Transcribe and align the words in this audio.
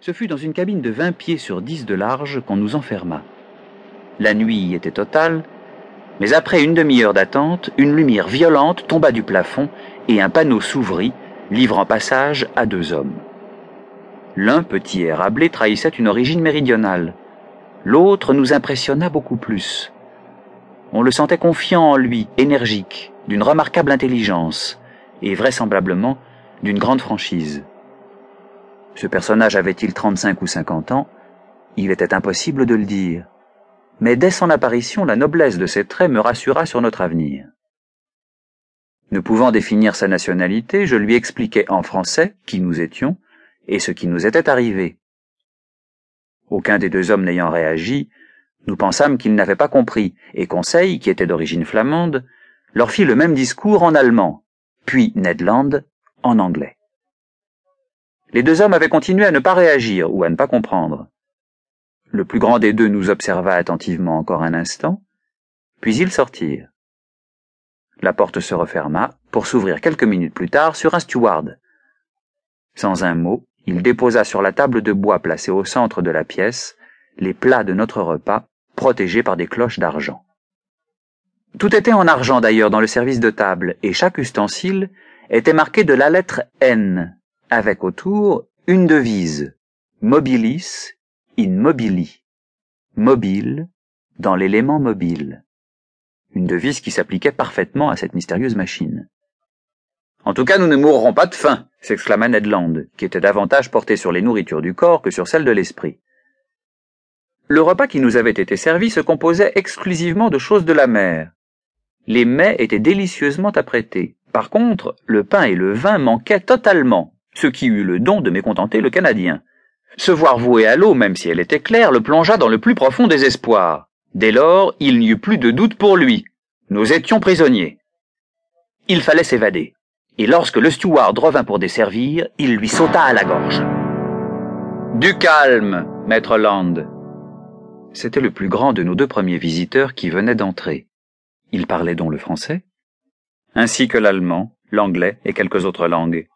Ce 0.00 0.12
fut 0.12 0.28
dans 0.28 0.36
une 0.36 0.52
cabine 0.52 0.80
de 0.80 0.90
20 0.90 1.10
pieds 1.10 1.38
sur 1.38 1.60
10 1.60 1.84
de 1.84 1.94
large 1.94 2.40
qu'on 2.46 2.54
nous 2.54 2.76
enferma. 2.76 3.22
La 4.20 4.32
nuit 4.32 4.72
était 4.72 4.92
totale, 4.92 5.42
mais 6.20 6.34
après 6.34 6.62
une 6.62 6.74
demi-heure 6.74 7.14
d'attente, 7.14 7.70
une 7.78 7.96
lumière 7.96 8.28
violente 8.28 8.86
tomba 8.86 9.10
du 9.10 9.24
plafond 9.24 9.68
et 10.06 10.22
un 10.22 10.30
panneau 10.30 10.60
s'ouvrit, 10.60 11.12
livrant 11.50 11.84
passage 11.84 12.46
à 12.54 12.64
deux 12.64 12.92
hommes. 12.92 13.14
L'un, 14.36 14.62
petit 14.62 15.02
et 15.02 15.12
rablé, 15.12 15.48
trahissait 15.50 15.88
une 15.88 16.06
origine 16.06 16.40
méridionale. 16.40 17.14
L'autre 17.84 18.34
nous 18.34 18.52
impressionna 18.52 19.08
beaucoup 19.08 19.36
plus. 19.36 19.92
On 20.92 21.02
le 21.02 21.10
sentait 21.10 21.38
confiant 21.38 21.82
en 21.82 21.96
lui, 21.96 22.28
énergique, 22.38 23.12
d'une 23.26 23.42
remarquable 23.42 23.90
intelligence, 23.90 24.80
et 25.22 25.34
vraisemblablement 25.34 26.18
d'une 26.62 26.78
grande 26.78 27.00
franchise. 27.00 27.64
Ce 28.98 29.06
personnage 29.06 29.54
avait-il 29.54 29.94
35 29.94 30.42
ou 30.42 30.48
50 30.48 30.90
ans? 30.90 31.08
Il 31.76 31.92
était 31.92 32.12
impossible 32.12 32.66
de 32.66 32.74
le 32.74 32.84
dire. 32.84 33.28
Mais 34.00 34.16
dès 34.16 34.32
son 34.32 34.50
apparition, 34.50 35.04
la 35.04 35.14
noblesse 35.14 35.56
de 35.56 35.66
ses 35.66 35.84
traits 35.84 36.10
me 36.10 36.18
rassura 36.18 36.66
sur 36.66 36.80
notre 36.80 37.00
avenir. 37.00 37.46
Ne 39.12 39.20
pouvant 39.20 39.52
définir 39.52 39.94
sa 39.94 40.08
nationalité, 40.08 40.84
je 40.84 40.96
lui 40.96 41.14
expliquai 41.14 41.64
en 41.68 41.84
français 41.84 42.34
qui 42.44 42.58
nous 42.58 42.80
étions 42.80 43.16
et 43.68 43.78
ce 43.78 43.92
qui 43.92 44.08
nous 44.08 44.26
était 44.26 44.50
arrivé. 44.50 44.98
Aucun 46.50 46.78
des 46.78 46.90
deux 46.90 47.12
hommes 47.12 47.24
n'ayant 47.24 47.50
réagi, 47.50 48.10
nous 48.66 48.76
pensâmes 48.76 49.16
qu'ils 49.16 49.36
n'avaient 49.36 49.54
pas 49.54 49.68
compris, 49.68 50.16
et 50.34 50.48
Conseil, 50.48 50.98
qui 50.98 51.08
était 51.08 51.28
d'origine 51.28 51.64
flamande, 51.64 52.26
leur 52.74 52.90
fit 52.90 53.04
le 53.04 53.14
même 53.14 53.34
discours 53.34 53.84
en 53.84 53.94
allemand, 53.94 54.42
puis 54.86 55.12
Ned 55.14 55.40
Land 55.40 55.82
en 56.24 56.40
anglais. 56.40 56.77
Les 58.32 58.42
deux 58.42 58.60
hommes 58.60 58.74
avaient 58.74 58.88
continué 58.88 59.24
à 59.24 59.30
ne 59.30 59.38
pas 59.38 59.54
réagir 59.54 60.14
ou 60.14 60.22
à 60.22 60.28
ne 60.28 60.36
pas 60.36 60.46
comprendre. 60.46 61.08
Le 62.10 62.24
plus 62.24 62.38
grand 62.38 62.58
des 62.58 62.72
deux 62.72 62.88
nous 62.88 63.10
observa 63.10 63.54
attentivement 63.54 64.18
encore 64.18 64.42
un 64.42 64.54
instant, 64.54 65.02
puis 65.80 65.96
ils 65.96 66.12
sortirent. 66.12 66.68
La 68.00 68.12
porte 68.12 68.40
se 68.40 68.54
referma 68.54 69.10
pour 69.30 69.46
s'ouvrir 69.46 69.80
quelques 69.80 70.04
minutes 70.04 70.34
plus 70.34 70.50
tard 70.50 70.76
sur 70.76 70.94
un 70.94 71.00
steward. 71.00 71.58
Sans 72.74 73.02
un 73.02 73.14
mot, 73.14 73.44
il 73.66 73.82
déposa 73.82 74.24
sur 74.24 74.42
la 74.42 74.52
table 74.52 74.82
de 74.82 74.92
bois 74.92 75.18
placée 75.18 75.50
au 75.50 75.64
centre 75.64 76.02
de 76.02 76.10
la 76.10 76.24
pièce 76.24 76.76
les 77.18 77.34
plats 77.34 77.64
de 77.64 77.74
notre 77.74 78.00
repas, 78.00 78.46
protégés 78.76 79.24
par 79.24 79.36
des 79.36 79.48
cloches 79.48 79.80
d'argent. 79.80 80.24
Tout 81.58 81.74
était 81.74 81.92
en 81.92 82.06
argent 82.06 82.40
d'ailleurs 82.40 82.70
dans 82.70 82.80
le 82.80 82.86
service 82.86 83.18
de 83.18 83.30
table, 83.30 83.76
et 83.82 83.92
chaque 83.92 84.18
ustensile 84.18 84.90
était 85.28 85.52
marqué 85.52 85.82
de 85.82 85.94
la 85.94 86.10
lettre 86.10 86.42
N 86.60 87.17
avec 87.50 87.84
autour 87.84 88.46
une 88.66 88.86
devise 88.86 89.54
Mobilis 90.00 90.92
in 91.38 91.50
mobili, 91.50 92.22
mobile 92.96 93.68
dans 94.18 94.36
l'élément 94.36 94.78
mobile. 94.78 95.44
Une 96.34 96.46
devise 96.46 96.80
qui 96.80 96.90
s'appliquait 96.90 97.32
parfaitement 97.32 97.90
à 97.90 97.96
cette 97.96 98.14
mystérieuse 98.14 98.54
machine. 98.54 99.08
En 100.24 100.34
tout 100.34 100.44
cas, 100.44 100.58
nous 100.58 100.66
ne 100.66 100.76
mourrons 100.76 101.14
pas 101.14 101.26
de 101.26 101.34
faim, 101.34 101.68
s'exclama 101.80 102.28
Ned 102.28 102.46
Land, 102.46 102.74
qui 102.96 103.04
était 103.04 103.20
davantage 103.20 103.70
porté 103.70 103.96
sur 103.96 104.12
les 104.12 104.22
nourritures 104.22 104.62
du 104.62 104.74
corps 104.74 105.02
que 105.02 105.10
sur 105.10 105.26
celles 105.26 105.44
de 105.44 105.50
l'esprit. 105.50 105.98
Le 107.48 107.62
repas 107.62 107.86
qui 107.86 107.98
nous 107.98 108.16
avait 108.16 108.30
été 108.30 108.56
servi 108.56 108.90
se 108.90 109.00
composait 109.00 109.52
exclusivement 109.54 110.28
de 110.28 110.38
choses 110.38 110.64
de 110.64 110.72
la 110.72 110.86
mer. 110.86 111.32
Les 112.06 112.24
mets 112.24 112.56
étaient 112.58 112.78
délicieusement 112.78 113.50
apprêtés. 113.50 114.16
Par 114.32 114.50
contre, 114.50 114.96
le 115.06 115.24
pain 115.24 115.44
et 115.44 115.54
le 115.54 115.72
vin 115.72 115.98
manquaient 115.98 116.40
totalement, 116.40 117.17
ce 117.38 117.46
qui 117.46 117.66
eut 117.66 117.84
le 117.84 118.00
don 118.00 118.20
de 118.20 118.30
mécontenter 118.30 118.80
le 118.80 118.90
Canadien. 118.90 119.42
Se 119.96 120.10
voir 120.10 120.38
voué 120.38 120.66
à 120.66 120.76
l'eau, 120.76 120.94
même 120.94 121.16
si 121.16 121.28
elle 121.28 121.40
était 121.40 121.60
claire, 121.60 121.92
le 121.92 122.00
plongea 122.00 122.36
dans 122.36 122.48
le 122.48 122.58
plus 122.58 122.74
profond 122.74 123.06
désespoir. 123.06 123.88
Dès 124.14 124.32
lors, 124.32 124.74
il 124.80 124.98
n'y 124.98 125.10
eut 125.10 125.18
plus 125.18 125.38
de 125.38 125.50
doute 125.50 125.76
pour 125.76 125.96
lui. 125.96 126.24
Nous 126.70 126.92
étions 126.92 127.20
prisonniers. 127.20 127.78
Il 128.88 129.02
fallait 129.02 129.24
s'évader. 129.24 129.74
Et 130.18 130.26
lorsque 130.26 130.56
le 130.56 130.70
steward 130.70 131.16
revint 131.18 131.44
pour 131.44 131.60
desservir, 131.60 132.26
il 132.38 132.56
lui 132.56 132.68
sauta 132.68 133.02
à 133.02 133.12
la 133.12 133.22
gorge. 133.24 133.62
Du 134.96 135.16
calme, 135.16 135.86
maître 136.08 136.38
Land. 136.38 136.74
C'était 137.92 138.20
le 138.20 138.32
plus 138.32 138.48
grand 138.48 138.72
de 138.72 138.82
nos 138.82 138.96
deux 138.96 139.06
premiers 139.06 139.38
visiteurs 139.38 139.94
qui 139.94 140.10
venait 140.10 140.34
d'entrer. 140.34 140.88
Il 141.52 141.66
parlait 141.68 141.94
donc 141.94 142.10
le 142.10 142.18
français, 142.18 142.64
ainsi 143.54 143.86
que 143.86 143.98
l'allemand, 143.98 144.56
l'anglais 144.70 145.18
et 145.24 145.32
quelques 145.32 145.64
autres 145.64 145.86
langues. 145.86 146.26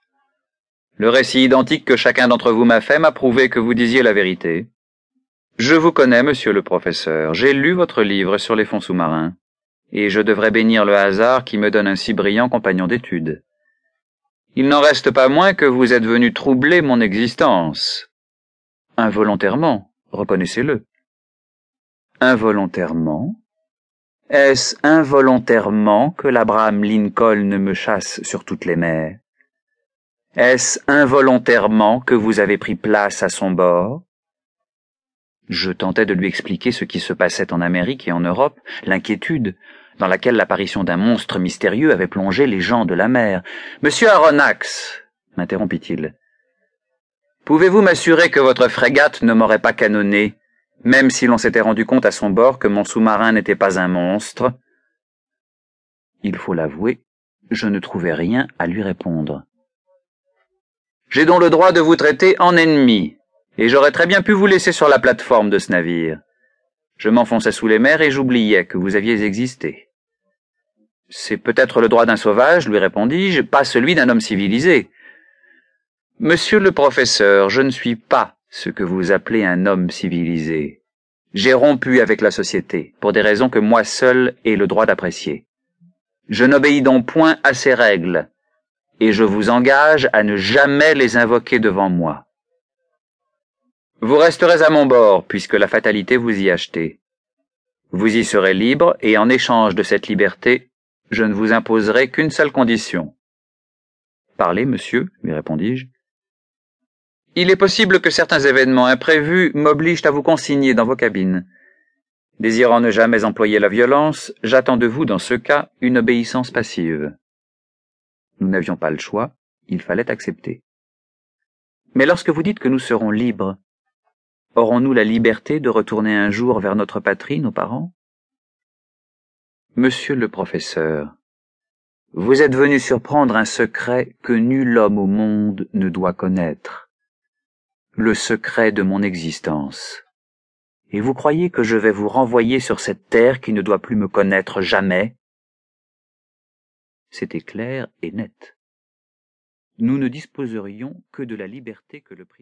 Le 0.97 1.09
récit 1.09 1.45
identique 1.45 1.85
que 1.85 1.97
chacun 1.97 2.29
d'entre 2.29 2.53
vous 2.53 2.65
m'a 2.65 2.81
fait 2.81 2.99
m'a 2.99 3.13
prouvé 3.13 3.49
que 3.49 3.59
vous 3.59 3.75
disiez 3.75 4.03
la 4.03 4.13
vérité. 4.13 4.67
Je 5.59 5.75
vous 5.75 5.93
connais, 5.93 6.23
monsieur 6.23 6.53
le 6.53 6.63
professeur. 6.63 7.35
J'ai 7.35 7.53
lu 7.53 7.73
votre 7.73 8.03
livre 8.03 8.39
sur 8.39 8.57
les 8.57 8.65
fonds 8.65 8.81
sous-marins. 8.81 9.35
Et 9.91 10.11
je 10.11 10.21
devrais 10.21 10.51
bénir 10.51 10.85
le 10.85 10.97
hasard 10.97 11.45
qui 11.45 11.59
me 11.59 11.71
donne 11.71 11.87
un 11.87 11.97
si 11.97 12.15
brillant 12.15 12.49
compagnon 12.49 12.87
d'études. 12.87 13.43
Il 14.55 14.69
n'en 14.69 14.81
reste 14.81 15.11
pas 15.11 15.29
moins 15.29 15.55
que 15.55 15.65
vous 15.65 15.93
êtes 15.93 16.05
venu 16.05 16.33
troubler 16.33 16.83
mon 16.83 17.01
existence. 17.01 18.11
Involontairement, 18.97 19.91
reconnaissez-le. 20.11 20.85
Involontairement? 22.21 23.35
Est-ce 24.29 24.77
involontairement 24.83 26.11
que 26.11 26.29
l'Abraham 26.29 26.85
Lincoln 26.85 27.59
me 27.59 27.75
chasse 27.75 28.23
sur 28.23 28.45
toutes 28.45 28.65
les 28.65 28.77
mers? 28.77 29.22
Est-ce 30.35 30.81
involontairement 30.87 32.01
que 32.01 32.15
vous 32.15 32.41
avez 32.41 32.57
pris 32.57 32.75
place 32.75 33.23
à 33.23 33.29
son 33.29 33.51
bord? 33.51 34.03
Je 35.49 35.71
tentais 35.71 36.07
de 36.07 36.15
lui 36.15 36.27
expliquer 36.27 36.73
ce 36.73 36.87
qui 36.87 37.01
se 37.01 37.13
passait 37.13 37.53
en 37.53 37.61
Amérique 37.61 38.09
et 38.09 38.13
en 38.13 38.21
Europe, 38.21 38.59
l'inquiétude 38.85 39.57
dans 39.99 40.07
laquelle 40.07 40.37
l'apparition 40.37 40.85
d'un 40.85 40.97
monstre 40.97 41.39
mystérieux 41.39 41.93
avait 41.93 42.07
plongé 42.07 42.47
les 42.47 42.61
gens 42.61 42.87
de 42.87 42.95
la 42.95 43.09
mer. 43.09 43.43
Monsieur 43.83 44.09
Aronnax, 44.09 45.03
m'interrompit-il, 45.37 46.15
pouvez-vous 47.45 47.83
m'assurer 47.83 48.31
que 48.31 48.41
votre 48.41 48.69
frégate 48.69 49.21
ne 49.21 49.35
m'aurait 49.35 49.59
pas 49.59 49.75
canonné, 49.75 50.39
même 50.83 51.11
si 51.11 51.27
l'on 51.27 51.37
s'était 51.37 51.61
rendu 51.61 51.85
compte 51.85 52.07
à 52.07 52.11
son 52.11 52.31
bord 52.31 52.59
que 52.59 52.69
mon 52.69 52.85
sous-marin 52.85 53.33
n'était 53.33 53.55
pas 53.55 53.79
un 53.79 53.89
monstre? 53.89 54.55
Il 56.23 56.37
faut 56.37 56.55
l'avouer, 56.55 57.03
je 57.51 57.69
ne 57.69 57.81
trouvais 57.81 58.15
rien 58.15 58.49
à 58.59 58.67
lui 58.67 58.83
répondre. 58.83 59.45
J'ai 61.13 61.27
donc 61.27 61.43
le 61.43 61.51
droit 61.51 61.73
de 61.73 61.81
vous 61.81 61.95
traiter 61.95 62.37
en 62.39 62.57
ennemi, 62.57 63.19
et 63.59 63.69
j'aurais 63.69 63.91
très 63.91 64.07
bien 64.07 64.23
pu 64.23 64.33
vous 64.33 64.47
laisser 64.47 64.73
sur 64.73 64.89
la 64.89 64.99
plateforme 64.99 65.51
de 65.51 65.59
ce 65.59 65.71
navire. 65.71 66.19
Je 66.97 67.11
m'enfonçais 67.11 67.53
sous 67.53 67.69
les 67.69 67.79
mers 67.79 68.01
et 68.01 68.11
j'oubliais 68.11 68.65
que 68.65 68.79
vous 68.79 68.97
aviez 68.97 69.23
existé. 69.23 69.91
C'est 71.11 71.37
peut-être 71.37 71.83
le 71.83 71.91
droit 71.91 72.07
d'un 72.07 72.17
sauvage, 72.17 72.67
lui 72.67 72.79
répondis-je, 72.79 73.43
pas 73.43 73.65
celui 73.65 73.95
d'un 73.95 74.09
homme 74.09 74.23
civilisé. 74.23 74.89
Monsieur 76.19 76.59
le 76.59 76.73
professeur, 76.73 77.51
je 77.51 77.61
ne 77.61 77.69
suis 77.69 77.97
pas 77.97 78.39
ce 78.49 78.71
que 78.71 78.83
vous 78.83 79.13
appelez 79.13 79.45
un 79.45 79.67
homme 79.67 79.91
civilisé. 79.91 80.81
J'ai 81.35 81.53
rompu 81.53 82.01
avec 82.01 82.23
la 82.23 82.31
société, 82.31 82.95
pour 83.01 83.13
des 83.13 83.21
raisons 83.21 83.51
que 83.51 83.59
moi 83.59 83.85
seul 83.85 84.35
ai 84.47 84.57
le 84.57 84.67
droit 84.67 84.87
d'apprécier. 84.87 85.45
Je 86.31 86.47
n'obéis 86.47 86.81
donc 86.81 87.05
point 87.05 87.37
à 87.45 87.53
ses 87.53 87.75
règles, 87.75 88.31
et 89.01 89.13
je 89.13 89.25
vous 89.25 89.51
engage 89.51 90.09
à 90.13 90.23
ne 90.23 90.37
jamais 90.37 90.95
les 90.95 91.17
invoquer 91.17 91.59
devant 91.59 91.91
moi. 91.91 92.27
Vous 94.01 94.17
resterez 94.17 94.63
à 94.63 94.71
mon 94.71 94.87
bord, 94.87 95.25
puisque 95.25 95.55
la 95.55 95.69
fatalité 95.69 96.17
vous 96.17 96.37
y 96.37 96.51
achetez. 96.51 97.01
Vous 97.93 98.17
y 98.17 98.25
serez 98.25 98.55
libre, 98.55 98.97
et 99.01 99.17
en 99.17 99.29
échange 99.29 99.75
de 99.75 99.83
cette 99.83 100.09
liberté, 100.09 100.71
je 101.11 101.25
ne 101.25 101.35
vous 101.35 101.53
imposerai 101.53 102.11
qu'une 102.11 102.31
seule 102.31 102.51
condition. 102.51 103.15
Parlez, 104.37 104.65
monsieur, 104.65 105.09
lui 105.23 105.33
répondis-je. 105.33 105.87
Il 107.35 107.51
est 107.51 107.57
possible 107.57 108.01
que 108.01 108.11
certains 108.11 108.41
événements 108.41 108.87
imprévus 108.87 109.53
m'obligent 109.55 110.05
à 110.05 110.11
vous 110.11 110.23
consigner 110.23 110.75
dans 110.75 110.85
vos 110.85 110.97
cabines. 110.97 111.47
Désirant 112.41 112.81
ne 112.81 112.91
jamais 112.91 113.25
employer 113.25 113.59
la 113.59 113.69
violence, 113.69 114.33
j'attends 114.43 114.77
de 114.77 114.87
vous, 114.87 115.05
dans 115.05 115.21
ce 115.21 115.35
cas, 115.35 115.71
une 115.81 115.99
obéissance 115.99 116.51
passive. 116.51 117.15
Nous 118.43 118.49
n'avions 118.49 118.77
pas 118.77 118.91
le 118.91 118.99
choix, 118.99 119.37
il 119.69 119.81
fallait 119.81 120.11
accepter. 120.11 120.65
Mais 121.95 122.07
lorsque 122.07 122.31
vous 122.31 122.43
dites 122.43 122.59
que 122.59 122.67
nous 122.67 122.81
serons 122.81 123.13
libres, 123.13 123.57
aurons-nous 124.57 124.93
la 124.93 125.05
liberté 125.05 125.61
de 125.61 125.69
retourner 125.69 126.17
un 126.17 126.33
jour 126.33 126.59
vers 126.59 126.75
notre 126.75 126.99
patrie, 126.99 127.39
nos 127.39 127.53
parents? 127.53 127.95
Monsieur 129.77 130.17
le 130.17 130.29
professeur, 130.29 131.15
vous 132.15 132.43
êtes 132.43 132.57
venu 132.57 132.81
surprendre 132.81 133.37
un 133.37 133.45
secret 133.45 134.17
que 134.25 134.33
nul 134.33 134.77
homme 134.77 134.99
au 134.99 135.07
monde 135.07 135.69
ne 135.73 135.89
doit 135.89 136.13
connaître, 136.13 136.91
le 137.93 138.13
secret 138.13 138.73
de 138.73 138.83
mon 138.83 139.03
existence. 139.03 140.03
Et 140.91 141.01
vous 141.01 141.15
croyez 141.15 141.51
que 141.51 141.63
je 141.63 141.77
vais 141.77 141.93
vous 141.93 142.09
renvoyer 142.09 142.59
sur 142.59 142.81
cette 142.81 143.09
terre 143.09 143.41
qui 143.41 143.53
ne 143.53 143.63
doit 143.63 143.79
plus 143.79 143.95
me 143.95 144.09
connaître 144.09 144.63
jamais? 144.63 145.17
C'était 147.13 147.43
clair 147.43 147.89
et 148.01 148.11
net. 148.11 148.57
Nous 149.79 149.99
ne 149.99 150.09
disposerions 150.09 151.03
que 151.13 151.23
de 151.23 151.35
la 151.35 151.47
liberté 151.47 152.01
que 152.01 152.15
le 152.15 152.25
prisonnier 152.25 152.41